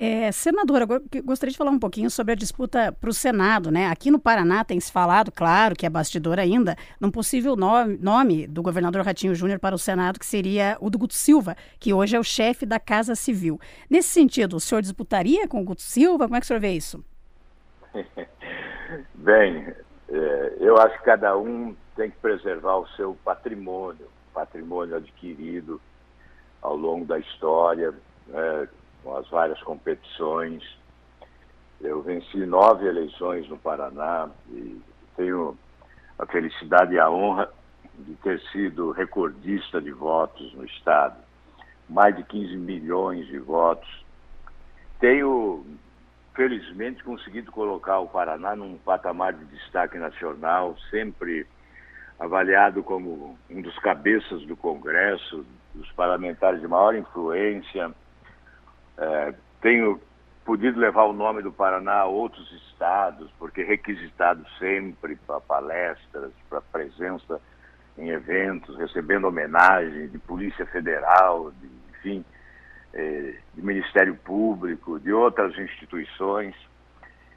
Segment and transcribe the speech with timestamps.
[0.00, 0.86] É, senadora,
[1.24, 3.88] gostaria de falar um pouquinho sobre a disputa para o Senado, né?
[3.88, 8.46] Aqui no Paraná tem se falado, claro, que é bastidor ainda, num possível nome, nome
[8.46, 12.14] do governador Ratinho Júnior para o Senado, que seria o do Guto Silva, que hoje
[12.14, 13.60] é o chefe da Casa Civil.
[13.90, 16.26] Nesse sentido, o senhor disputaria com o Guto Silva?
[16.26, 17.04] Como é que o senhor vê isso?
[19.14, 19.66] Bem,
[20.08, 25.80] é, eu acho que cada um tem que preservar o seu patrimônio, patrimônio adquirido
[26.62, 27.92] ao longo da história,
[28.28, 28.68] né,
[29.08, 30.62] com as várias competições.
[31.80, 34.78] Eu venci nove eleições no Paraná e
[35.16, 35.56] tenho
[36.18, 37.50] a felicidade e a honra
[38.00, 41.16] de ter sido recordista de votos no Estado.
[41.88, 43.88] Mais de 15 milhões de votos.
[45.00, 45.64] Tenho,
[46.34, 51.46] felizmente, conseguido colocar o Paraná num patamar de destaque nacional, sempre
[52.18, 57.90] avaliado como um dos cabeças do Congresso, dos parlamentares de maior influência
[58.98, 60.00] é, tenho
[60.44, 66.60] podido levar o nome do Paraná a outros estados, porque requisitado sempre para palestras, para
[66.60, 67.40] presença
[67.96, 72.24] em eventos, recebendo homenagem de Polícia Federal, de, enfim,
[72.94, 76.54] é, de Ministério Público, de outras instituições.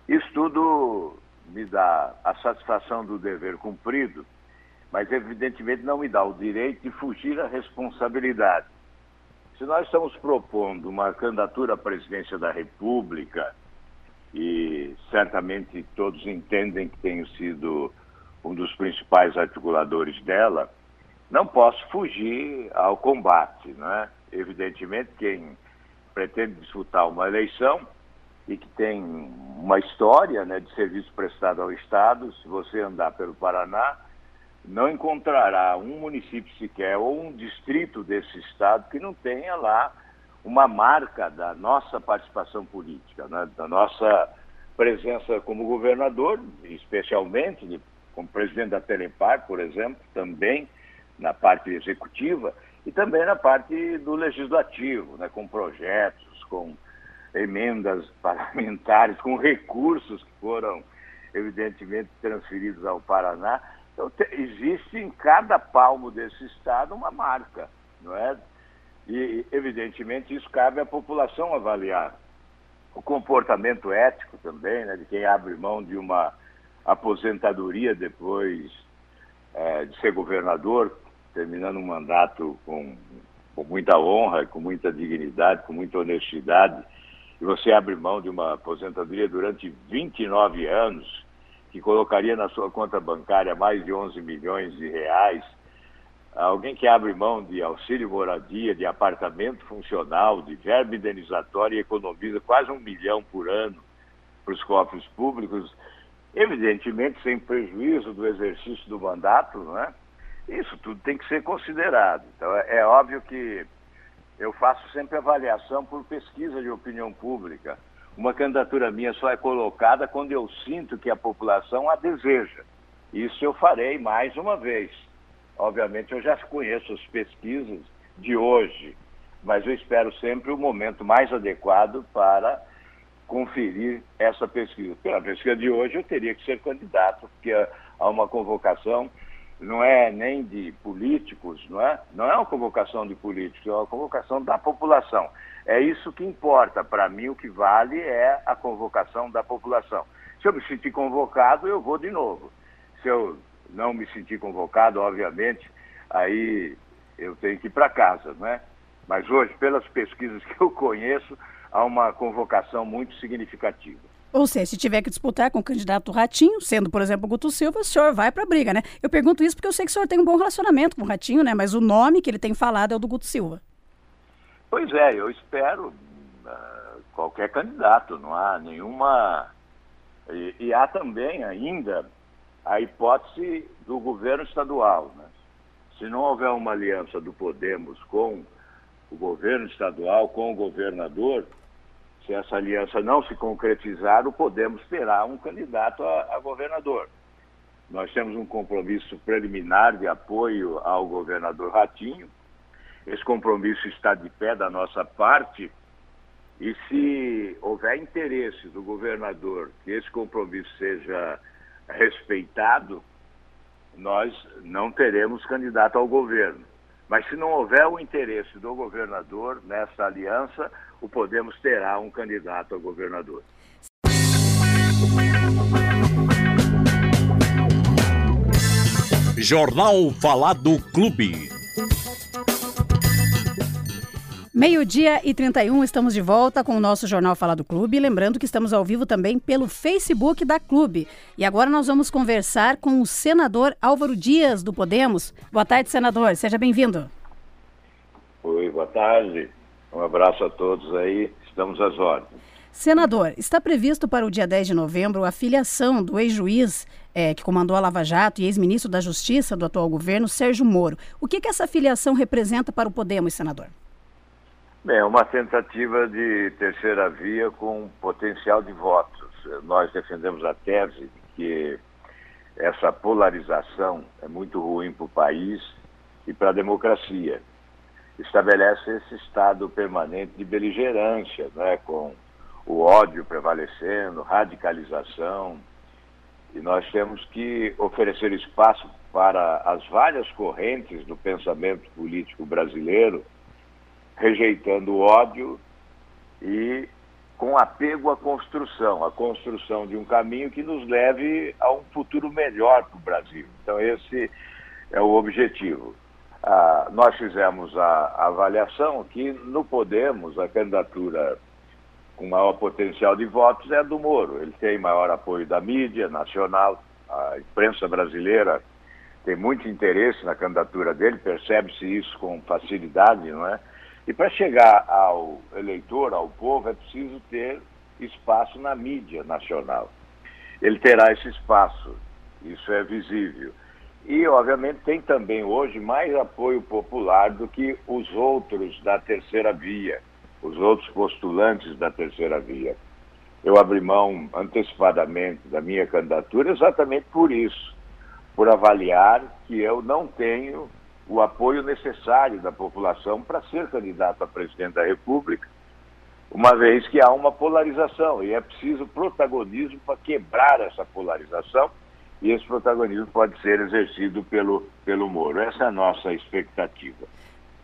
[0.08, 4.26] Isso tudo me dá a satisfação do dever cumprido,
[4.92, 8.68] mas evidentemente não me dá o direito de fugir à responsabilidade.
[9.62, 13.54] Se nós estamos propondo uma candidatura à presidência da República,
[14.34, 17.94] e certamente todos entendem que tenho sido
[18.44, 20.68] um dos principais articuladores dela,
[21.30, 23.68] não posso fugir ao combate.
[23.74, 24.10] Né?
[24.32, 25.56] Evidentemente, quem
[26.12, 27.88] pretende disputar uma eleição
[28.48, 29.00] e que tem
[29.60, 33.96] uma história né, de serviço prestado ao Estado, se você andar pelo Paraná,
[34.66, 39.94] não encontrará um município sequer ou um distrito desse estado que não tenha lá
[40.44, 43.50] uma marca da nossa participação política, né?
[43.58, 44.30] da nossa
[44.76, 47.80] presença como governador, especialmente
[48.14, 50.68] como presidente da Telepar, por exemplo, também
[51.18, 52.54] na parte executiva
[52.86, 55.30] e também na parte do legislativo, né?
[55.30, 56.76] com projetos, com
[57.34, 60.84] emendas parlamentares, com recursos que foram
[61.34, 63.62] evidentemente transferidos ao Paraná
[63.94, 67.70] então, existe em cada palmo desse Estado uma marca,
[68.02, 68.38] não é?
[69.08, 72.16] E, evidentemente, isso cabe à população avaliar.
[72.96, 76.34] O comportamento ético também, né, de quem abre mão de uma
[76.86, 78.72] aposentadoria depois
[79.54, 80.98] é, de ser governador,
[81.34, 82.96] terminando um mandato com,
[83.56, 86.84] com muita honra, com muita dignidade, com muita honestidade,
[87.40, 91.26] e você abre mão de uma aposentadoria durante 29 anos,
[91.72, 95.44] que colocaria na sua conta bancária mais de 11 milhões de reais,
[96.36, 102.40] alguém que abre mão de auxílio moradia, de apartamento funcional, de verba indenizatória e economiza
[102.42, 103.82] quase um milhão por ano
[104.44, 105.74] para os cofres públicos,
[106.36, 109.94] evidentemente sem prejuízo do exercício do mandato, né?
[110.48, 112.24] Isso tudo tem que ser considerado.
[112.36, 113.66] Então, é, é óbvio que
[114.40, 117.78] eu faço sempre avaliação por pesquisa de opinião pública.
[118.22, 122.62] Uma candidatura minha só é colocada quando eu sinto que a população a deseja.
[123.12, 124.92] Isso eu farei mais uma vez.
[125.58, 127.80] Obviamente, eu já conheço as pesquisas
[128.20, 128.96] de hoje,
[129.44, 132.62] mas eu espero sempre o momento mais adequado para
[133.28, 134.96] conferir essa pesquisa.
[135.02, 139.10] Pela pesquisa de hoje, eu teria que ser candidato, porque há uma convocação,
[139.60, 142.00] não é nem de políticos, não é?
[142.14, 145.28] Não é uma convocação de políticos, é uma convocação da população.
[145.66, 146.84] É isso que importa.
[146.84, 150.06] Para mim, o que vale é a convocação da população.
[150.42, 152.52] Se eu me sentir convocado, eu vou de novo.
[153.02, 153.38] Se eu
[153.70, 155.70] não me sentir convocado, obviamente,
[156.10, 156.76] aí
[157.18, 158.62] eu tenho que ir para casa, não é?
[159.08, 161.38] Mas hoje, pelas pesquisas que eu conheço,
[161.72, 164.00] há uma convocação muito significativa.
[164.34, 167.52] Ou seja, se tiver que disputar com o candidato Ratinho, sendo, por exemplo, o Guto
[167.52, 168.82] Silva, o senhor vai para a briga, né?
[169.04, 171.06] Eu pergunto isso porque eu sei que o senhor tem um bom relacionamento com o
[171.06, 171.54] Ratinho, né?
[171.54, 173.62] Mas o nome que ele tem falado é o do Guto Silva.
[174.72, 179.52] Pois é, eu espero uh, qualquer candidato, não há nenhuma.
[180.30, 182.10] E, e, há também ainda
[182.64, 185.12] a hipótese do governo estadual.
[185.18, 185.26] Né?
[185.98, 188.46] Se não houver uma aliança do Podemos com
[189.12, 191.46] o governo estadual, com o governador,
[192.26, 197.10] se essa aliança não se concretizar, o Podemos terá um candidato a, a governador.
[197.90, 202.30] Nós temos um compromisso preliminar de apoio ao governador Ratinho
[203.08, 205.72] esse compromisso está de pé da nossa parte
[206.60, 211.40] e se houver interesse do governador que esse compromisso seja
[211.90, 213.04] respeitado,
[213.98, 214.32] nós
[214.62, 216.64] não teremos candidato ao governo.
[217.10, 220.72] Mas se não houver o interesse do governador nessa aliança,
[221.02, 223.44] o Podemos terá um candidato a governador.
[229.38, 231.61] Jornal Falado Clube.
[234.54, 237.98] Meio-dia e 31, estamos de volta com o nosso Jornal Falado Clube.
[237.98, 241.08] Lembrando que estamos ao vivo também pelo Facebook da Clube.
[241.38, 245.34] E agora nós vamos conversar com o senador Álvaro Dias, do Podemos.
[245.54, 246.36] Boa tarde, senador.
[246.36, 247.10] Seja bem-vindo.
[248.44, 249.50] Oi, boa tarde.
[249.94, 251.32] Um abraço a todos aí.
[251.48, 252.42] Estamos às ordens.
[252.74, 257.42] Senador, está previsto para o dia 10 de novembro a filiação do ex-juiz é, que
[257.42, 260.98] comandou a Lava Jato e ex-ministro da Justiça do atual governo, Sérgio Moro.
[261.22, 263.68] O que, que essa filiação representa para o Podemos, senador?
[264.84, 269.30] Bem, é uma tentativa de terceira via com potencial de votos.
[269.62, 271.80] Nós defendemos a tese de que
[272.58, 275.62] essa polarização é muito ruim para o país
[276.26, 277.44] e para a democracia.
[278.18, 282.16] Estabelece esse estado permanente de beligerância, né, com
[282.66, 285.60] o ódio prevalecendo, radicalização,
[286.56, 293.24] e nós temos que oferecer espaço para as várias correntes do pensamento político brasileiro,
[294.22, 295.60] rejeitando o ódio
[296.42, 296.88] e
[297.38, 302.32] com apego à construção, à construção de um caminho que nos leve a um futuro
[302.32, 303.48] melhor para o Brasil.
[303.64, 304.30] Então, esse
[304.92, 305.96] é o objetivo.
[306.44, 311.40] Ah, nós fizemos a, a avaliação que no Podemos, a candidatura
[312.16, 314.40] com maior potencial de votos é a do Moro.
[314.40, 318.62] Ele tem maior apoio da mídia nacional, a imprensa brasileira
[319.26, 323.60] tem muito interesse na candidatura dele, percebe-se isso com facilidade, não é?
[324.08, 327.62] E para chegar ao eleitor, ao povo, é preciso ter
[328.00, 329.92] espaço na mídia nacional.
[330.62, 331.96] Ele terá esse espaço,
[332.44, 333.52] isso é visível.
[334.06, 340.02] E, obviamente, tem também hoje mais apoio popular do que os outros da terceira via
[340.42, 342.76] os outros postulantes da terceira via.
[343.44, 347.76] Eu abri mão antecipadamente da minha candidatura exatamente por isso,
[348.36, 350.70] por avaliar que eu não tenho
[351.08, 355.48] o apoio necessário da população para ser candidato a presidente da República,
[356.32, 361.70] uma vez que há uma polarização e é preciso protagonismo para quebrar essa polarização
[362.22, 365.40] e esse protagonismo pode ser exercido pelo, pelo Moro.
[365.40, 367.06] Essa é a nossa expectativa.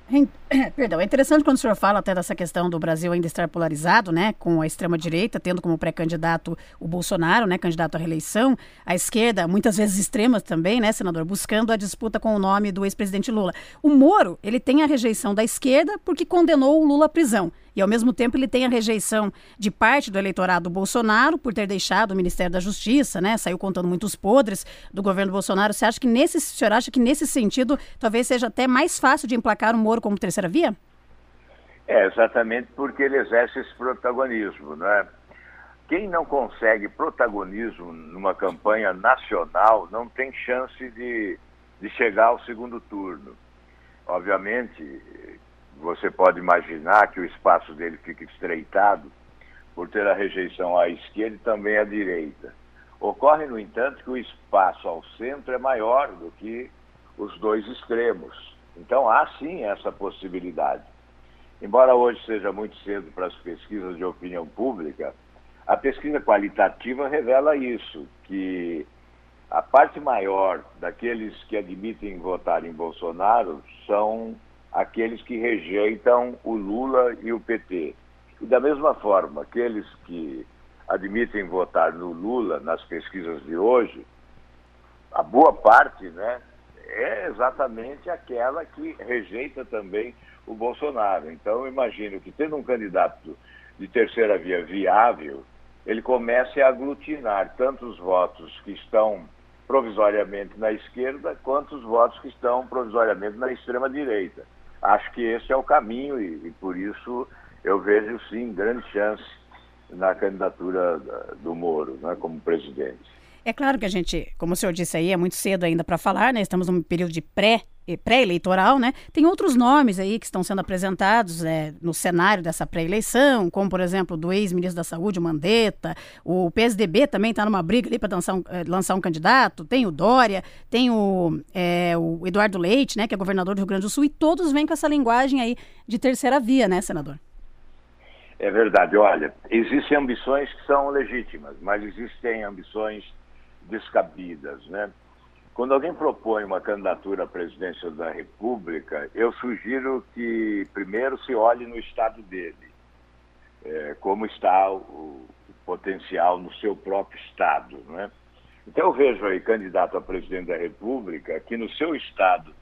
[0.75, 4.11] Perdão, é interessante quando o senhor fala até dessa questão do Brasil ainda estar polarizado,
[4.11, 9.47] né, com a extrema-direita tendo como pré-candidato o Bolsonaro, né, candidato à reeleição, a esquerda,
[9.47, 13.53] muitas vezes extrema também, né, senador, buscando a disputa com o nome do ex-presidente Lula.
[13.83, 17.51] O Moro, ele tem a rejeição da esquerda porque condenou o Lula à prisão.
[17.77, 21.67] E, ao mesmo tempo, ele tem a rejeição de parte do eleitorado Bolsonaro por ter
[21.67, 23.37] deixado o Ministério da Justiça, né?
[23.37, 25.71] Saiu contando muitos podres do governo Bolsonaro.
[25.75, 29.35] Você acha que nesse, senhor acha que nesse sentido talvez seja até mais fácil de
[29.35, 30.75] emplacar o Moro como terceira via?
[31.87, 35.07] É, exatamente porque ele exerce esse protagonismo, né?
[35.87, 41.37] Quem não consegue protagonismo numa campanha nacional não tem chance de,
[41.79, 43.35] de chegar ao segundo turno.
[44.07, 44.99] Obviamente,
[45.79, 49.11] você pode imaginar que o espaço dele fica estreitado
[49.75, 52.53] por ter a rejeição à esquerda e também à direita.
[52.99, 56.71] Ocorre, no entanto, que o espaço ao centro é maior do que
[57.17, 58.55] os dois extremos.
[58.75, 60.83] Então há sim essa possibilidade.
[61.61, 65.13] Embora hoje seja muito cedo para as pesquisas de opinião pública,
[65.65, 68.85] a pesquisa qualitativa revela isso, que
[69.49, 74.35] a parte maior daqueles que admitem votar em Bolsonaro são
[74.77, 77.95] aqueles que rejeitam o Lula e o PT.
[78.39, 80.45] E da mesma forma, aqueles que
[80.87, 84.05] admitem votar no Lula nas pesquisas de hoje,
[85.11, 86.39] a boa parte, né,
[86.89, 90.13] é exatamente aquela que rejeita também
[90.45, 91.31] o Bolsonaro.
[91.31, 93.35] Então, eu imagino que tendo um candidato
[93.79, 95.43] de terceira via viável,
[95.87, 99.27] ele comece a aglutinar tanto os votos que estão
[99.65, 104.45] provisoriamente na esquerda, quanto os votos que estão provisoriamente na extrema direita
[104.81, 107.27] acho que esse é o caminho e, e por isso
[107.63, 109.23] eu vejo sim grande chance
[109.89, 110.99] na candidatura
[111.41, 113.17] do Moro né, como presidente.
[113.43, 115.97] É claro que a gente, como o senhor disse aí, é muito cedo ainda para
[115.97, 116.41] falar, né?
[116.41, 117.61] Estamos num período de pré
[117.95, 118.93] pré-eleitoral, né?
[119.13, 123.79] Tem outros nomes aí que estão sendo apresentados é, no cenário dessa pré-eleição, como por
[123.79, 128.43] exemplo do ex-ministro da Saúde, Mandetta, o PSDB também está numa briga ali para um,
[128.49, 133.07] é, lançar um candidato, tem o Dória, tem o, é, o Eduardo Leite, né?
[133.07, 135.55] Que é governador do Rio Grande do Sul, e todos vêm com essa linguagem aí
[135.87, 137.17] de terceira via, né, senador?
[138.39, 138.95] É verdade.
[138.97, 143.03] Olha, existem ambições que são legítimas, mas existem ambições
[143.69, 144.89] descabidas, né?
[145.57, 151.65] Quando alguém propõe uma candidatura à presidência da República, eu sugiro que primeiro se olhe
[151.65, 152.71] no estado dele,
[153.65, 155.25] é, como está o,
[155.65, 158.11] potencial no seu próprio estado, né?
[158.67, 162.53] Então eu vejo aí candidato a presidente da República que no seu estado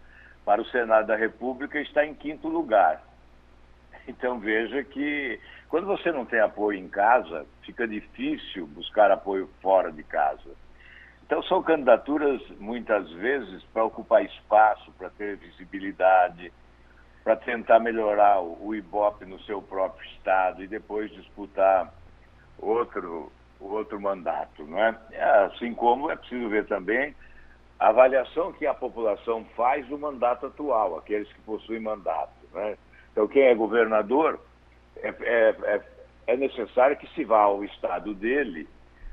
[0.45, 3.03] para o Senado da República está em quinto lugar.
[4.07, 5.37] Então veja que
[5.67, 10.64] quando você não tem apoio em casa, fica difícil buscar apoio fora de casa.
[11.25, 16.53] Então são candidaturas muitas vezes para ocupar espaço, para ter visibilidade,
[17.23, 21.91] para tentar melhorar o Ibope no seu próprio estado e depois disputar
[22.59, 24.95] outro outro mandato, não é?
[25.45, 27.15] Assim como é preciso ver também
[27.79, 32.77] a avaliação que a população faz do mandato atual, aqueles que possuem mandato, né?
[33.11, 34.39] Então quem é governador
[34.97, 35.81] é, é, é,
[36.27, 38.67] é necessário que se vá ao estado dele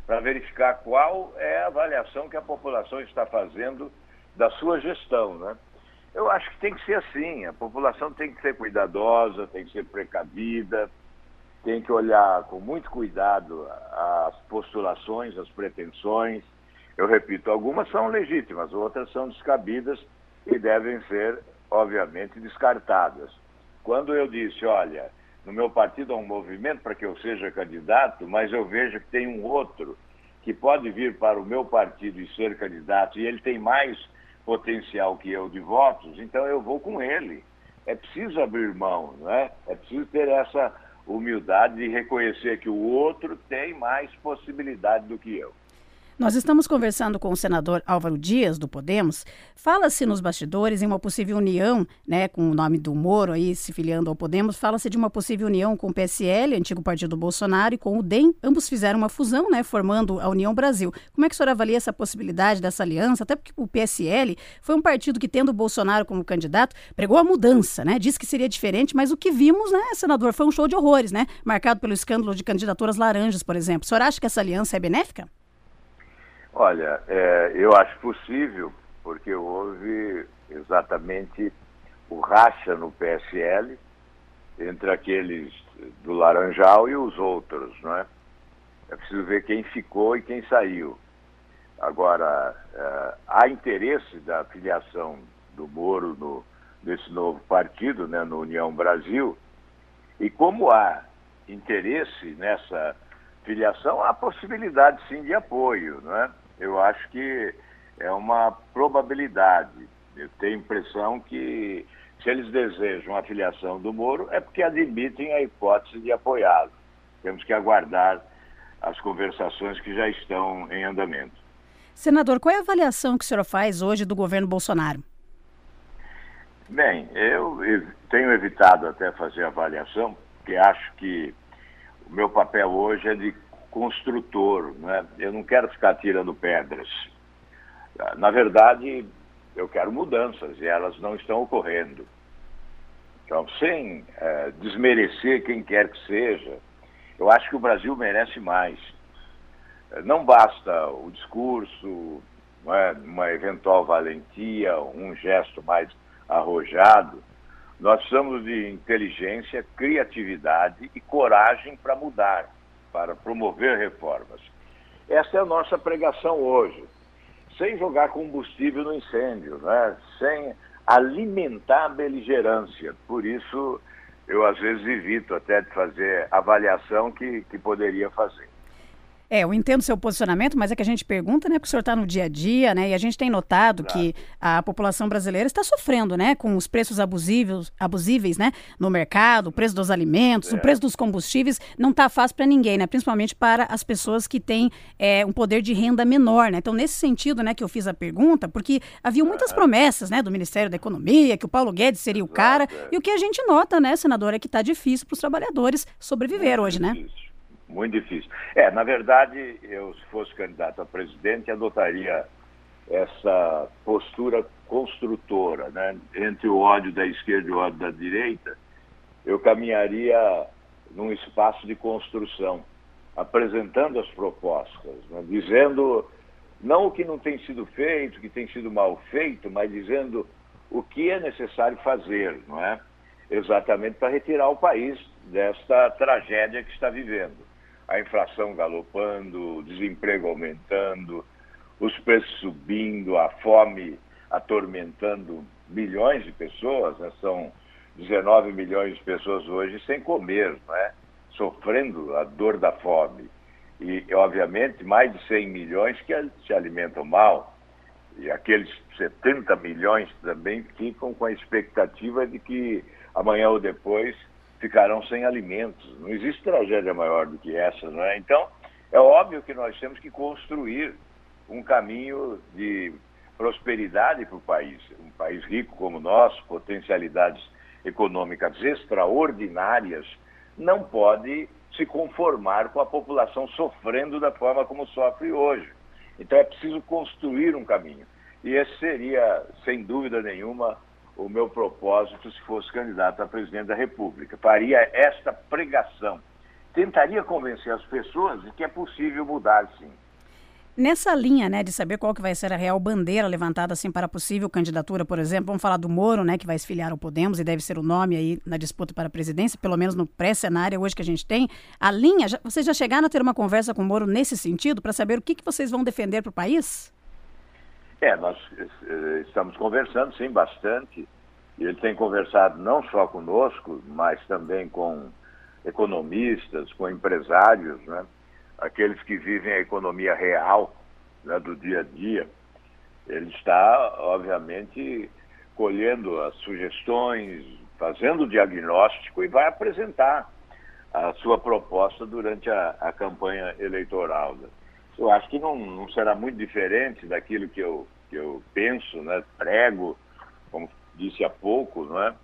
[0.07, 3.91] para verificar qual é a avaliação que a população está fazendo
[4.37, 5.57] da sua gestão, né?
[6.15, 9.73] Eu acho que tem que ser assim, a população tem que ser cuidadosa, tem que
[9.73, 10.91] ser precavida,
[11.65, 16.45] tem que olhar com muito cuidado as postulações, as pretensões.
[16.97, 19.99] Eu repito, algumas são legítimas, outras são descabidas
[20.47, 21.39] e devem ser,
[21.71, 23.31] obviamente, descartadas.
[23.83, 25.11] Quando eu disse, olha,
[25.45, 29.07] no meu partido há um movimento para que eu seja candidato, mas eu vejo que
[29.07, 29.97] tem um outro
[30.43, 33.99] que pode vir para o meu partido e ser candidato, e ele tem mais
[34.45, 37.45] potencial que eu de votos, então eu vou com ele.
[37.87, 39.51] É preciso abrir mão, não é?
[39.67, 40.73] É preciso ter essa
[41.07, 45.53] humildade de reconhecer que o outro tem mais possibilidade do que eu.
[46.23, 49.27] Nós estamos conversando com o senador Álvaro Dias, do Podemos.
[49.57, 53.73] Fala-se nos bastidores em uma possível união, né, com o nome do Moro aí se
[53.73, 57.79] filiando ao Podemos, fala-se de uma possível união com o PSL, antigo partido Bolsonaro, e
[57.79, 58.33] com o DEM.
[58.41, 60.93] Ambos fizeram uma fusão, né, formando a União Brasil.
[61.13, 63.25] Como é que o senhor avalia essa possibilidade dessa aliança?
[63.25, 67.25] Até porque o PSL foi um partido que, tendo o Bolsonaro como candidato, pregou a
[67.25, 67.99] mudança, né?
[67.99, 71.11] Disse que seria diferente, mas o que vimos, né, senador, foi um show de horrores,
[71.11, 71.27] né?
[71.45, 73.85] Marcado pelo escândalo de candidaturas laranjas, por exemplo.
[73.85, 75.27] O senhor acha que essa aliança é benéfica?
[76.55, 81.53] Olha, é, eu acho possível, porque houve exatamente
[82.11, 83.79] o racha no PSL
[84.59, 85.53] entre aqueles
[86.05, 88.07] do Laranjal e os outros, não é?
[88.91, 90.99] É preciso ver quem ficou e quem saiu.
[91.81, 95.19] Agora, é, há interesse da filiação
[95.55, 96.45] do Moro no,
[96.83, 99.39] nesse novo partido, né, no União Brasil,
[100.21, 101.03] e como há
[101.49, 102.95] interesse nessa
[103.45, 106.31] filiação, há possibilidade sim de apoio, não é?
[106.59, 107.55] Eu acho que
[107.99, 109.89] é uma probabilidade.
[110.17, 111.87] Eu tenho a impressão que
[112.23, 116.71] se eles desejam a filiação do Moro é porque admitem a hipótese de apoiá-lo.
[117.23, 118.23] Temos que aguardar
[118.81, 121.43] as conversações que já estão em andamento.
[121.95, 125.03] Senador, qual é a avaliação que o senhor faz hoje do governo Bolsonaro?
[126.69, 127.61] Bem, eu
[128.09, 131.35] tenho evitado até fazer avaliação, porque acho que
[132.07, 133.35] o meu papel hoje é de
[133.73, 135.05] construtor, né?
[135.19, 136.89] eu não quero ficar tirando pedras.
[138.17, 139.05] Na verdade,
[139.57, 142.07] eu quero mudanças e elas não estão ocorrendo.
[143.25, 146.59] Então, sem é, desmerecer quem quer que seja,
[147.19, 148.79] eu acho que o Brasil merece mais.
[150.05, 152.23] Não basta o discurso,
[152.67, 155.89] é, uma eventual valentia, um gesto mais
[156.29, 157.23] arrojado.
[157.81, 162.49] Nós precisamos de inteligência, criatividade e coragem para mudar
[162.93, 164.41] para promover reformas.
[165.09, 166.85] Essa é a nossa pregação hoje.
[167.59, 169.97] Sem jogar combustível no incêndio, né?
[170.19, 170.55] sem
[170.87, 172.95] alimentar a beligerância.
[173.07, 173.81] Por isso,
[174.27, 178.52] eu às vezes evito até de fazer avaliação que, que poderia fazer.
[179.33, 181.81] É, eu entendo seu posicionamento, mas é que a gente pergunta, né, porque o senhor
[181.81, 183.99] está no dia a dia, né, e a gente tem notado claro.
[183.99, 189.47] que a população brasileira está sofrendo, né, com os preços abusivos, abusíveis, né, no mercado,
[189.47, 190.55] o preço dos alimentos, é.
[190.55, 194.39] o preço dos combustíveis, não está fácil para ninguém, né, principalmente para as pessoas que
[194.39, 196.59] têm é, um poder de renda menor, né.
[196.59, 199.55] Então, nesse sentido, né, que eu fiz a pergunta, porque havia muitas é.
[199.55, 202.89] promessas, né, do Ministério da Economia, que o Paulo Guedes seria o cara, é.
[202.93, 205.87] e o que a gente nota, né, senador, é que está difícil para os trabalhadores
[205.99, 207.07] sobreviver hoje, né.
[207.73, 208.31] Muito difícil.
[208.55, 212.27] É, na verdade, eu, se fosse candidato a presidente, adotaria
[212.91, 215.97] essa postura construtora, né?
[216.15, 218.59] Entre o ódio da esquerda e o ódio da direita,
[219.25, 220.47] eu caminharia
[220.91, 222.63] num espaço de construção,
[223.17, 225.25] apresentando as propostas, né?
[225.27, 226.07] dizendo
[226.61, 230.27] não o que não tem sido feito, o que tem sido mal feito, mas dizendo
[230.71, 232.79] o que é necessário fazer, não é?
[233.31, 237.52] Exatamente para retirar o país desta tragédia que está vivendo
[237.89, 241.25] a inflação galopando, o desemprego aumentando,
[241.81, 243.99] os preços subindo, a fome
[244.31, 247.11] atormentando milhões de pessoas, né?
[247.21, 247.53] são
[247.97, 250.93] 19 milhões de pessoas hoje sem comer, né?
[251.31, 253.29] sofrendo a dor da fome.
[253.81, 256.15] E, obviamente, mais de 100 milhões que
[256.47, 257.57] se alimentam mal.
[258.17, 262.85] E aqueles 70 milhões também ficam com a expectativa de que
[263.15, 264.15] amanhã ou depois
[264.63, 265.85] ficarão sem alimentos.
[265.99, 268.17] Não existe tragédia maior do que essa, não é?
[268.17, 268.47] Então,
[268.93, 270.95] é óbvio que nós temos que construir
[271.49, 272.95] um caminho de
[273.37, 274.81] prosperidade para o país.
[275.01, 277.43] Um país rico como o nosso, potencialidades
[277.85, 280.07] econômicas extraordinárias,
[280.57, 285.69] não pode se conformar com a população sofrendo da forma como sofre hoje.
[286.21, 288.07] Então é preciso construir um caminho.
[288.45, 290.79] E esse seria, sem dúvida nenhuma,
[291.25, 294.37] o meu propósito se fosse candidato a presidente da República.
[294.37, 296.21] Faria esta pregação.
[296.75, 299.91] Tentaria convencer as pessoas de que é possível mudar, sim.
[300.75, 304.09] Nessa linha, né, de saber qual que vai ser a real bandeira levantada assim para
[304.09, 307.45] possível candidatura, por exemplo, vamos falar do Moro, né, que vai esfiliar o Podemos e
[307.45, 310.97] deve ser o nome aí na disputa para a presidência, pelo menos no pré-cenário hoje
[310.97, 311.47] que a gente tem.
[311.79, 314.81] A linha, já, vocês já chegaram a ter uma conversa com o Moro nesse sentido
[314.81, 316.91] para saber o que, que vocês vão defender para o país?
[318.03, 321.09] É, nós eh, estamos conversando, sim, bastante.
[321.57, 325.09] Ele tem conversado não só conosco, mas também com
[325.65, 328.05] economistas, com empresários, né?
[328.59, 330.75] aqueles que vivem a economia real
[331.23, 332.29] né, do dia a dia,
[333.07, 335.09] ele está, obviamente,
[335.55, 337.45] colhendo as sugestões,
[337.79, 340.29] fazendo o diagnóstico e vai apresentar
[340.93, 344.35] a sua proposta durante a, a campanha eleitoral.
[344.35, 344.49] Né.
[344.99, 349.25] Eu acho que não, não, será muito diferente daquilo que eu, que eu penso, né,
[349.39, 349.99] prego,
[350.51, 352.15] como disse há pouco, não é?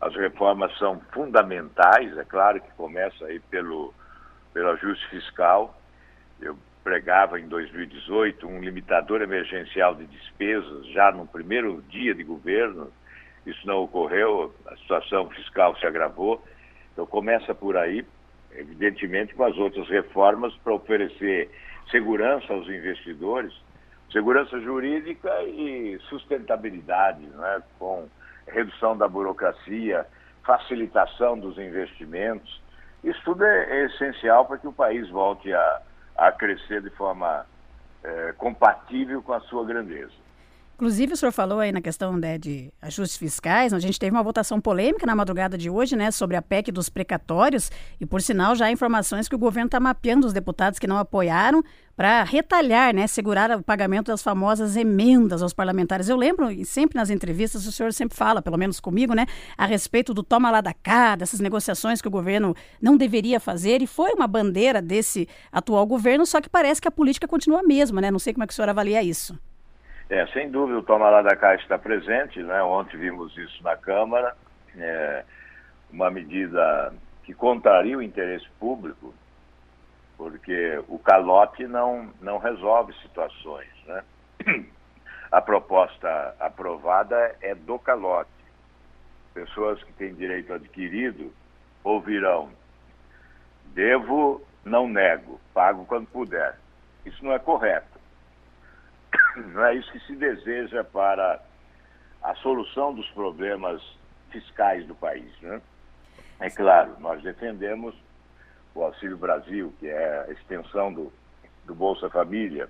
[0.00, 3.92] As reformas são fundamentais, é claro que começa aí pelo
[4.54, 5.78] pelo ajuste fiscal.
[6.40, 12.90] Eu pregava em 2018 um limitador emergencial de despesas já no primeiro dia de governo.
[13.44, 16.42] Isso não ocorreu, a situação fiscal se agravou.
[16.94, 18.06] Então começa por aí,
[18.52, 21.50] evidentemente com as outras reformas para oferecer
[21.90, 23.52] segurança aos investidores,
[24.12, 27.62] segurança jurídica e sustentabilidade, né?
[27.78, 28.08] com
[28.46, 30.06] redução da burocracia,
[30.44, 32.60] facilitação dos investimentos
[33.06, 35.82] isso tudo é, é essencial para que o país volte a,
[36.16, 37.46] a crescer de forma
[38.02, 40.12] é, compatível com a sua grandeza.
[40.76, 44.22] Inclusive, o senhor falou aí na questão né, de ajustes fiscais, a gente teve uma
[44.22, 48.54] votação polêmica na madrugada de hoje, né, sobre a PEC dos precatórios, e por sinal
[48.54, 51.64] já há informações que o governo está mapeando os deputados que não apoiaram
[51.96, 56.10] para retalhar, né, segurar o pagamento das famosas emendas aos parlamentares.
[56.10, 59.24] Eu lembro, sempre nas entrevistas, o senhor sempre fala, pelo menos comigo, né,
[59.56, 63.80] a respeito do toma lá da cá, dessas negociações que o governo não deveria fazer,
[63.80, 67.62] e foi uma bandeira desse atual governo, só que parece que a política continua a
[67.62, 68.10] mesma, né?
[68.10, 69.34] Não sei como é que o senhor avalia isso.
[70.08, 72.62] É, sem dúvida, o toma lá da Caixa está presente, né?
[72.62, 74.36] Ontem vimos isso na Câmara,
[74.76, 75.24] é,
[75.90, 79.12] uma medida que contraria o interesse público,
[80.16, 84.04] porque o calote não, não resolve situações, né?
[85.30, 88.30] A proposta aprovada é do calote.
[89.34, 91.32] Pessoas que têm direito adquirido
[91.82, 92.48] ouvirão:
[93.74, 96.56] devo, não nego, pago quando puder.
[97.04, 97.95] Isso não é correto.
[99.36, 101.40] Não é isso que se deseja para
[102.22, 103.82] a solução dos problemas
[104.30, 105.30] fiscais do país.
[105.40, 105.60] Né?
[106.40, 107.94] É claro, nós defendemos
[108.74, 111.12] o Auxílio Brasil, que é a extensão do,
[111.64, 112.68] do Bolsa Família,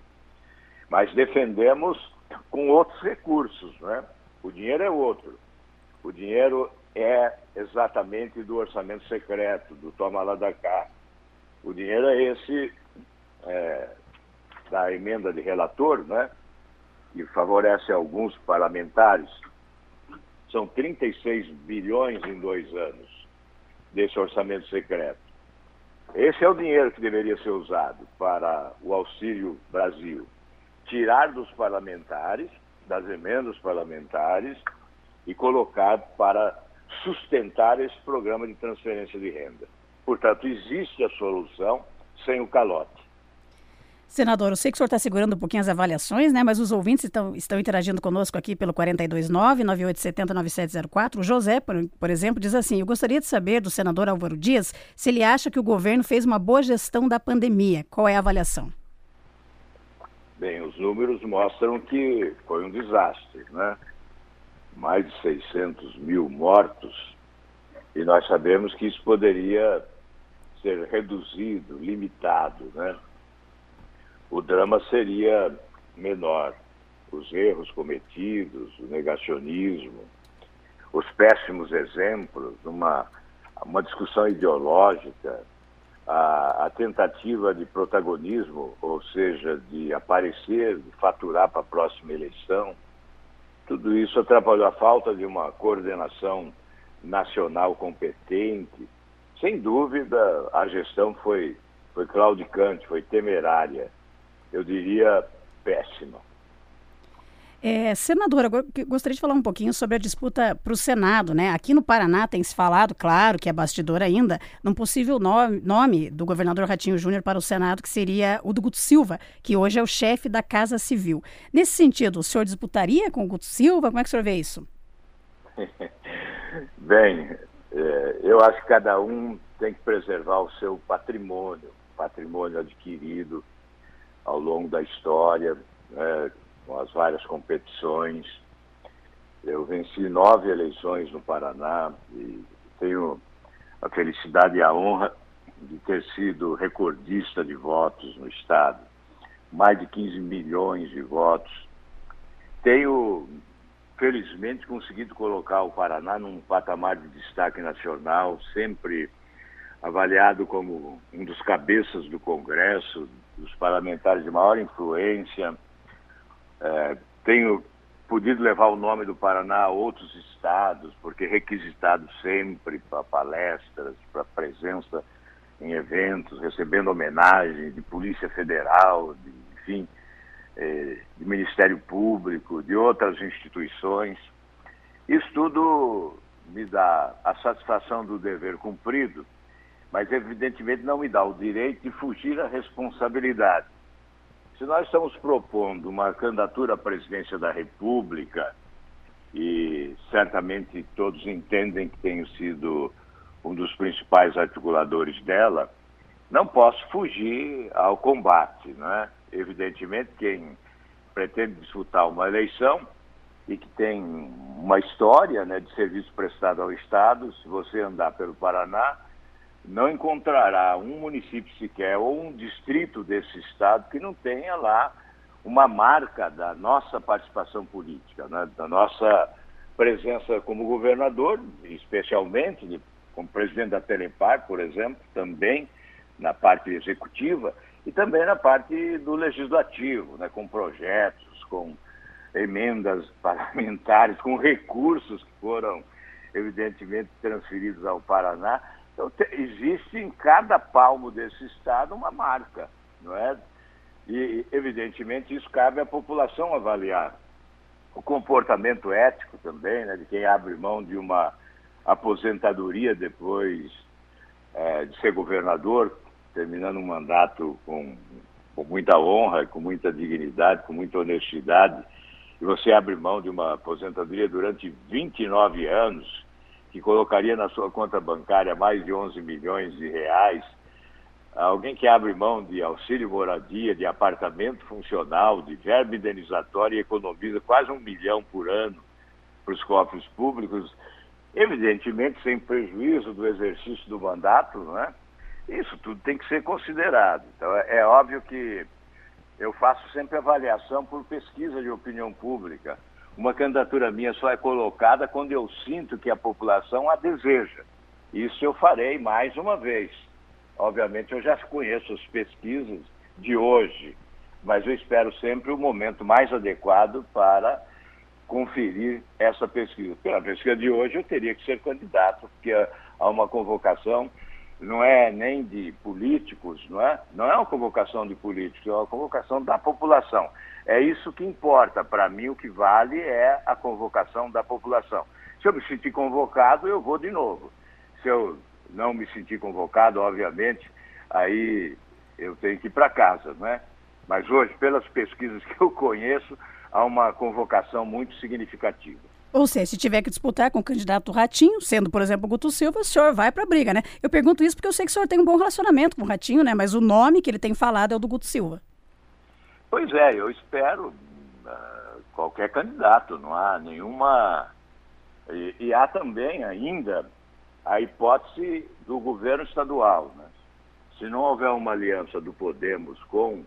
[0.88, 2.12] mas defendemos
[2.50, 3.78] com outros recursos.
[3.80, 4.04] Né?
[4.42, 5.38] O dinheiro é outro.
[6.02, 10.88] O dinheiro é exatamente do orçamento secreto, do toma lá da cá.
[11.62, 12.72] O dinheiro é esse
[13.44, 13.88] é,
[14.70, 16.30] da emenda de relator, né?
[17.16, 19.30] Que favorece alguns parlamentares,
[20.50, 23.26] são 36 bilhões em dois anos
[23.92, 25.18] desse orçamento secreto.
[26.14, 30.26] Esse é o dinheiro que deveria ser usado para o Auxílio Brasil.
[30.84, 32.50] Tirar dos parlamentares,
[32.86, 34.56] das emendas parlamentares,
[35.26, 36.56] e colocar para
[37.02, 39.66] sustentar esse programa de transferência de renda.
[40.04, 41.84] Portanto, existe a solução
[42.24, 43.05] sem o calote.
[44.08, 46.42] Senador, eu sei que o senhor está segurando um pouquinho as avaliações, né?
[46.42, 51.18] Mas os ouvintes estão, estão interagindo conosco aqui pelo 429-9870-9704.
[51.18, 54.72] O José, por, por exemplo, diz assim: Eu gostaria de saber do senador Álvaro Dias
[54.94, 57.84] se ele acha que o governo fez uma boa gestão da pandemia.
[57.90, 58.72] Qual é a avaliação?
[60.38, 63.76] Bem, os números mostram que foi um desastre, né?
[64.76, 67.16] Mais de 600 mil mortos.
[67.94, 69.82] E nós sabemos que isso poderia
[70.62, 72.94] ser reduzido, limitado, né?
[74.30, 75.54] O drama seria
[75.96, 76.54] menor.
[77.12, 80.04] Os erros cometidos, o negacionismo,
[80.92, 83.06] os péssimos exemplos, uma,
[83.64, 85.40] uma discussão ideológica,
[86.06, 92.74] a, a, tentativa de protagonismo, ou seja, de aparecer, de faturar para a próxima eleição,
[93.66, 96.52] tudo isso atrapalhou a falta de uma coordenação
[97.02, 98.88] nacional competente.
[99.40, 101.56] Sem dúvida, a gestão foi,
[101.92, 103.90] foi claudicante, foi temerária.
[104.52, 105.24] Eu diria
[105.64, 106.26] péssima.
[107.62, 108.48] É, senadora,
[108.86, 111.50] gostaria de falar um pouquinho sobre a disputa para o Senado, né?
[111.50, 116.10] Aqui no Paraná tem se falado, claro, que é bastidor ainda, num possível nome, nome
[116.10, 119.80] do governador Ratinho Júnior para o Senado, que seria o do Guto Silva, que hoje
[119.80, 121.22] é o chefe da Casa Civil.
[121.52, 123.88] Nesse sentido, o senhor disputaria com o Guto Silva?
[123.88, 124.64] Como é que o senhor vê isso?
[126.78, 127.36] Bem,
[127.72, 133.42] é, eu acho que cada um tem que preservar o seu patrimônio, patrimônio adquirido
[134.26, 135.56] ao longo da história,
[135.90, 136.30] né?
[136.66, 138.26] com as várias competições.
[139.44, 142.44] Eu venci nove eleições no Paraná e
[142.80, 143.20] tenho
[143.80, 145.12] a felicidade e a honra
[145.62, 148.80] de ter sido recordista de votos no Estado.
[149.52, 151.66] Mais de 15 milhões de votos.
[152.64, 153.28] Tenho,
[153.96, 159.08] felizmente, conseguido colocar o Paraná num patamar de destaque nacional, sempre
[159.80, 165.54] avaliado como um dos cabeças do Congresso, dos parlamentares de maior influência,
[166.60, 167.62] é, tenho
[168.08, 174.24] podido levar o nome do Paraná a outros estados, porque requisitado sempre para palestras, para
[174.24, 175.02] presença
[175.60, 179.88] em eventos, recebendo homenagem de Polícia Federal, de, enfim,
[180.56, 184.18] é, de Ministério Público, de outras instituições.
[185.08, 186.18] Isso tudo
[186.48, 189.26] me dá a satisfação do dever cumprido,
[189.92, 193.66] mas evidentemente não me dá o direito de fugir à responsabilidade.
[194.58, 198.54] Se nós estamos propondo uma candidatura à presidência da República,
[199.34, 202.92] e certamente todos entendem que tenho sido
[203.44, 205.70] um dos principais articuladores dela,
[206.30, 208.68] não posso fugir ao combate.
[208.72, 209.10] Né?
[209.30, 210.56] Evidentemente, quem
[211.14, 212.80] pretende disputar uma eleição
[213.46, 218.34] e que tem uma história né, de serviço prestado ao Estado, se você andar pelo
[218.34, 218.96] Paraná,
[219.66, 224.92] não encontrará um município sequer ou um distrito desse estado que não tenha lá
[225.44, 228.48] uma marca da nossa participação política, né?
[228.56, 229.28] da nossa
[229.76, 232.80] presença como governador, especialmente
[233.14, 235.68] como presidente da Telepar, por exemplo, também
[236.18, 240.28] na parte executiva e também na parte do legislativo, né?
[240.28, 241.74] com projetos, com
[242.34, 245.82] emendas parlamentares, com recursos que foram
[246.34, 248.60] evidentemente transferidos ao Paraná
[248.96, 252.70] então, te, existe em cada palmo desse Estado uma marca,
[253.02, 253.36] não é?
[254.08, 257.14] E, evidentemente, isso cabe à população avaliar.
[257.94, 261.34] O comportamento ético também, né, de quem abre mão de uma
[261.84, 263.70] aposentadoria depois
[264.54, 265.98] é, de ser governador,
[266.32, 267.96] terminando um mandato com,
[268.54, 271.84] com muita honra, com muita dignidade, com muita honestidade,
[272.40, 276.25] e você abre mão de uma aposentadoria durante 29 anos,
[276.76, 280.44] que colocaria na sua conta bancária mais de 11 milhões de reais,
[281.34, 287.40] alguém que abre mão de auxílio moradia, de apartamento funcional, de verba indenizatória e economiza
[287.40, 288.76] quase um milhão por ano
[289.42, 290.70] para os cofres públicos,
[291.34, 294.92] evidentemente sem prejuízo do exercício do mandato, não é?
[295.48, 297.24] Isso tudo tem que ser considerado.
[297.36, 298.66] Então, é, é óbvio que
[299.38, 302.78] eu faço sempre avaliação por pesquisa de opinião pública
[303.16, 307.64] uma candidatura minha só é colocada quando eu sinto que a população a deseja.
[308.12, 309.90] Isso eu farei mais uma vez.
[310.58, 312.80] Obviamente, eu já conheço as pesquisas
[313.18, 313.96] de hoje,
[314.44, 317.62] mas eu espero sempre o momento mais adequado para
[318.26, 319.96] conferir essa pesquisa.
[320.02, 324.10] Pela pesquisa de hoje, eu teria que ser candidato, porque há uma convocação,
[324.60, 327.00] não é nem de políticos, não é?
[327.12, 330.28] Não é uma convocação de políticos, é uma convocação da população.
[330.64, 331.84] É isso que importa.
[331.84, 335.04] Para mim, o que vale é a convocação da população.
[335.40, 337.52] Se eu me sentir convocado, eu vou de novo.
[338.02, 338.38] Se eu
[338.70, 340.70] não me sentir convocado, obviamente,
[341.10, 341.76] aí
[342.18, 343.60] eu tenho que ir para casa, né?
[344.08, 346.38] Mas hoje, pelas pesquisas que eu conheço,
[346.72, 349.00] há uma convocação muito significativa.
[349.36, 352.50] Ou seja, se tiver que disputar com o candidato Ratinho, sendo, por exemplo, o Guto
[352.50, 353.82] Silva, o senhor vai para a briga, né?
[354.02, 356.06] Eu pergunto isso porque eu sei que o senhor tem um bom relacionamento com o
[356.06, 356.54] Ratinho, né?
[356.54, 358.62] Mas o nome que ele tem falado é o do Guto Silva.
[359.70, 364.48] Pois é, eu espero uh, qualquer candidato, não há nenhuma.
[365.30, 367.04] E, e, há também ainda
[367.62, 370.14] a hipótese do governo estadual.
[370.16, 370.24] Né?
[370.98, 373.44] Se não houver uma aliança do Podemos com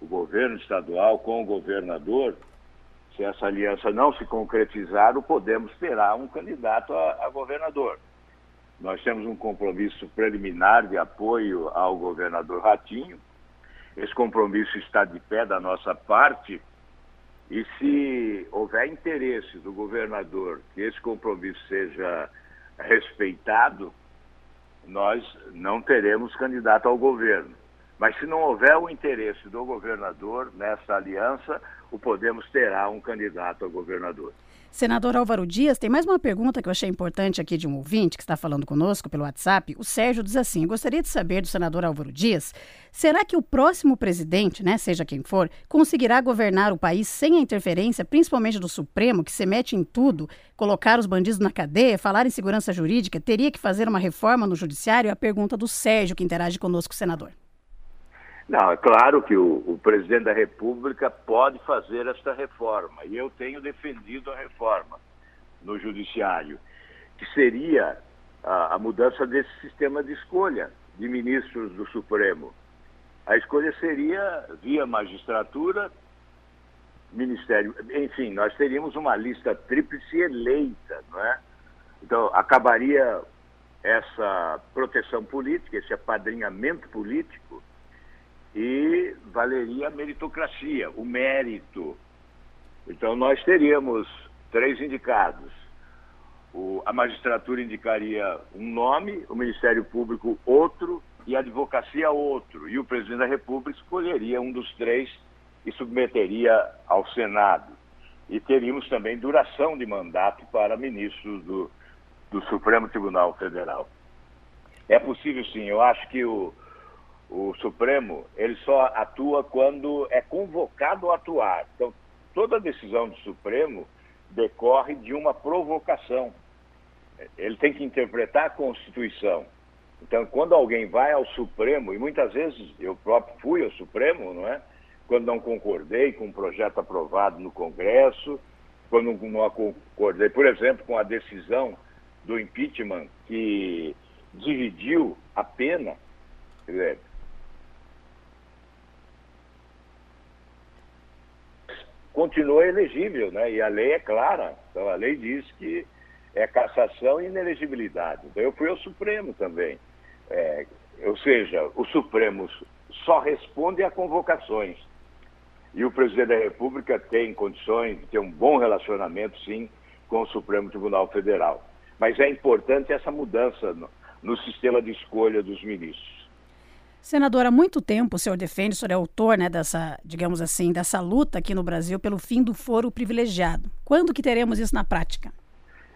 [0.00, 2.36] o governo estadual com o governador,
[3.16, 7.98] se essa aliança não se concretizar, Podemos terá um candidato a, a governador.
[8.78, 13.18] Nós temos um compromisso preliminar de apoio ao governador Ratinho.
[13.96, 16.60] Esse compromisso está de pé da nossa parte.
[17.50, 22.28] E se houver interesse do governador que esse compromisso seja
[22.78, 23.92] respeitado,
[24.86, 27.54] nós não teremos candidato ao governo.
[27.98, 33.64] Mas se não houver o interesse do governador nessa aliança, o Podemos terá um candidato
[33.64, 34.32] a governador.
[34.76, 38.18] Senador Álvaro Dias, tem mais uma pergunta que eu achei importante aqui de um ouvinte
[38.18, 39.74] que está falando conosco pelo WhatsApp.
[39.78, 42.52] O Sérgio diz assim: gostaria de saber do senador Álvaro Dias,
[42.92, 47.40] será que o próximo presidente, né, seja quem for, conseguirá governar o país sem a
[47.40, 52.26] interferência, principalmente do Supremo, que se mete em tudo, colocar os bandidos na cadeia, falar
[52.26, 55.08] em segurança jurídica, teria que fazer uma reforma no judiciário?
[55.08, 57.32] É a pergunta do Sérgio que interage conosco, senador.
[58.48, 63.28] Não, é claro que o, o, presidente da República pode fazer esta reforma, e eu
[63.30, 65.00] tenho defendido a reforma
[65.62, 66.58] no Judiciário,
[67.18, 67.98] que seria
[68.44, 72.54] a, a mudança desse sistema de escolha de ministros do Supremo.
[73.26, 75.90] A escolha seria via magistratura,
[77.12, 81.40] ministério, enfim, nós teríamos uma lista tríplice eleita, não é?
[82.00, 83.20] Então, acabaria
[83.82, 87.62] essa proteção política, esse apadrinhamento político,
[88.56, 91.94] e valeria a meritocracia, o mérito.
[92.88, 94.08] Então, nós teríamos
[94.50, 95.52] três indicados.
[96.54, 102.66] O, a magistratura indicaria um nome, o Ministério Público outro e a advocacia outro.
[102.66, 105.10] E o presidente da República escolheria um dos três
[105.66, 107.76] e submeteria ao Senado.
[108.30, 111.70] E teríamos também duração de mandato para ministros do,
[112.30, 113.86] do Supremo Tribunal Federal.
[114.88, 115.64] É possível, sim.
[115.64, 116.54] Eu acho que o,
[117.30, 121.66] o Supremo, ele só atua quando é convocado a atuar.
[121.74, 121.92] Então,
[122.34, 123.86] toda decisão do Supremo
[124.30, 126.32] decorre de uma provocação.
[127.36, 129.46] Ele tem que interpretar a Constituição.
[130.02, 134.46] Então, quando alguém vai ao Supremo, e muitas vezes eu próprio fui ao Supremo, não
[134.46, 134.60] é?
[135.08, 138.38] Quando não concordei com um projeto aprovado no Congresso,
[138.90, 141.76] quando não concordei, por exemplo, com a decisão
[142.24, 143.96] do impeachment que
[144.34, 145.96] dividiu a pena,
[152.16, 153.52] continua elegível, né?
[153.52, 154.54] E a lei é clara.
[154.70, 155.86] Então a lei diz que
[156.34, 158.22] é cassação e inelegibilidade.
[158.24, 159.78] Então eu fui ao Supremo também.
[160.30, 160.66] É,
[161.04, 162.48] ou seja, o Supremo
[163.04, 164.78] só responde a convocações.
[165.74, 169.68] E o presidente da República tem condições de ter um bom relacionamento, sim,
[170.08, 171.62] com o Supremo Tribunal Federal.
[171.98, 173.90] Mas é importante essa mudança no,
[174.22, 176.15] no sistema de escolha dos ministros.
[177.06, 180.72] Senador, há muito tempo o senhor defende, o senhor é autor né, dessa, digamos assim,
[180.72, 183.70] dessa luta aqui no Brasil pelo fim do foro privilegiado.
[183.84, 185.32] Quando que teremos isso na prática?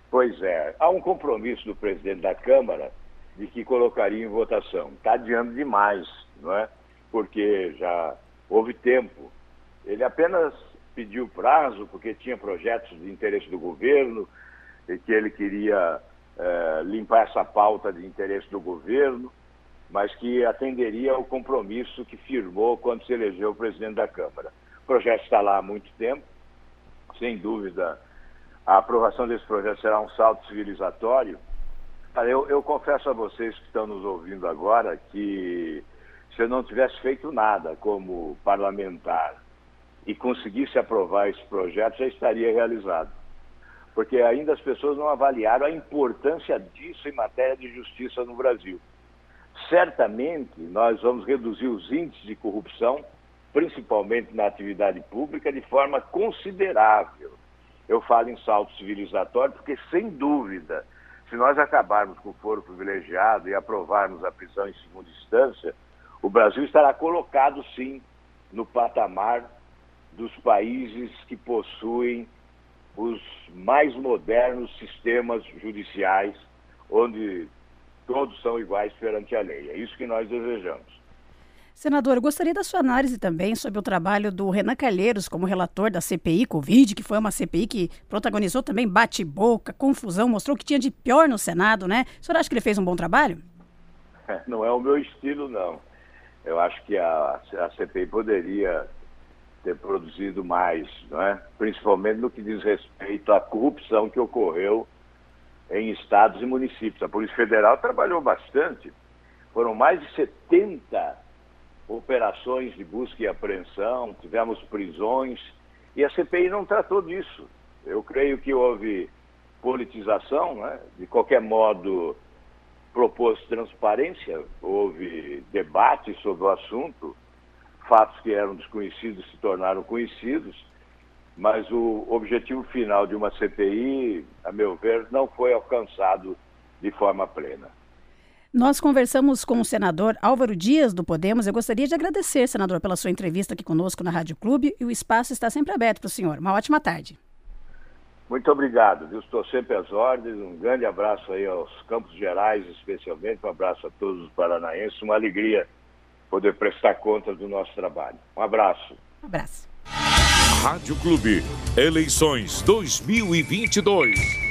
[0.09, 2.92] Pois é, há um compromisso do presidente da Câmara
[3.37, 4.92] de que colocaria em votação.
[4.99, 6.07] Está adiando demais,
[6.40, 6.68] não é?
[7.11, 8.14] Porque já
[8.49, 9.33] houve tempo.
[9.85, 10.55] Ele apenas
[10.94, 14.29] pediu prazo porque tinha projetos de interesse do governo
[14.88, 16.01] e que ele queria
[16.38, 19.33] é, limpar essa pauta de interesse do governo
[19.90, 24.53] mas que atenderia ao compromisso que firmou quando se elegeu o presidente da Câmara.
[24.83, 26.22] O projeto está lá há muito tempo,
[27.18, 28.00] sem dúvida,
[28.66, 31.38] a aprovação desse projeto será um salto civilizatório.
[32.14, 35.85] Eu, eu confesso a vocês que estão nos ouvindo agora que
[36.35, 39.35] se eu não tivesse feito nada como parlamentar
[40.07, 43.11] e conseguisse aprovar esse projeto, já estaria realizado.
[43.94, 48.81] Porque ainda as pessoas não avaliaram a importância disso em matéria de justiça no Brasil
[49.68, 53.05] certamente nós vamos reduzir os índices de corrupção,
[53.53, 57.33] principalmente na atividade pública, de forma considerável.
[57.88, 60.87] Eu falo em salto civilizatório porque, sem dúvida,
[61.29, 65.75] se nós acabarmos com o foro privilegiado e aprovarmos a prisão em segunda instância,
[66.23, 68.03] o Brasil estará colocado, sim,
[68.53, 69.44] no patamar
[70.12, 72.29] dos países que possuem
[72.96, 73.20] os
[73.55, 76.37] mais modernos sistemas judiciais,
[76.90, 77.49] onde
[78.11, 79.70] todos são iguais perante a lei.
[79.70, 81.01] É isso que nós desejamos.
[81.73, 85.92] Senador, eu gostaria da sua análise também sobre o trabalho do Renan Calheiros como relator
[85.92, 90.79] da CPI Covid, que foi uma CPI que protagonizou também bate-boca, confusão, mostrou que tinha
[90.79, 92.05] de pior no Senado, né?
[92.20, 93.40] O senhor acha que ele fez um bom trabalho?
[94.49, 95.79] Não é o meu estilo, não.
[96.44, 98.87] Eu acho que a, a CPI poderia
[99.62, 101.38] ter produzido mais, não é?
[101.59, 104.87] principalmente no que diz respeito à corrupção que ocorreu
[105.70, 107.02] em estados e municípios.
[107.02, 108.92] A Polícia Federal trabalhou bastante.
[109.52, 111.18] Foram mais de 70
[111.88, 115.40] operações de busca e apreensão, tivemos prisões,
[115.96, 117.48] e a CPI não tratou disso.
[117.85, 119.11] Eu creio que houve
[119.61, 120.78] politização, né?
[120.98, 122.16] de qualquer modo
[122.92, 127.16] propôs transparência, houve debate sobre o assunto,
[127.88, 130.56] fatos que eram desconhecidos se tornaram conhecidos,
[131.40, 136.37] mas o objetivo final de uma CPI, a meu ver, não foi alcançado
[136.83, 137.66] de forma plena.
[138.53, 141.46] Nós conversamos com o senador Álvaro Dias, do Podemos.
[141.46, 144.90] Eu gostaria de agradecer, senador, pela sua entrevista aqui conosco na Rádio Clube e o
[144.90, 146.38] espaço está sempre aberto para o senhor.
[146.38, 147.18] Uma ótima tarde.
[148.29, 149.20] Muito obrigado, viu?
[149.20, 150.37] Estou sempre às ordens.
[150.37, 153.40] Um grande abraço aí aos Campos Gerais, especialmente.
[153.42, 155.00] Um abraço a todos os paranaenses.
[155.00, 155.66] Uma alegria
[156.29, 158.18] poder prestar conta do nosso trabalho.
[158.37, 158.94] Um abraço.
[159.22, 159.69] Um abraço.
[160.62, 161.42] Rádio Clube,
[161.75, 164.49] eleições 2022.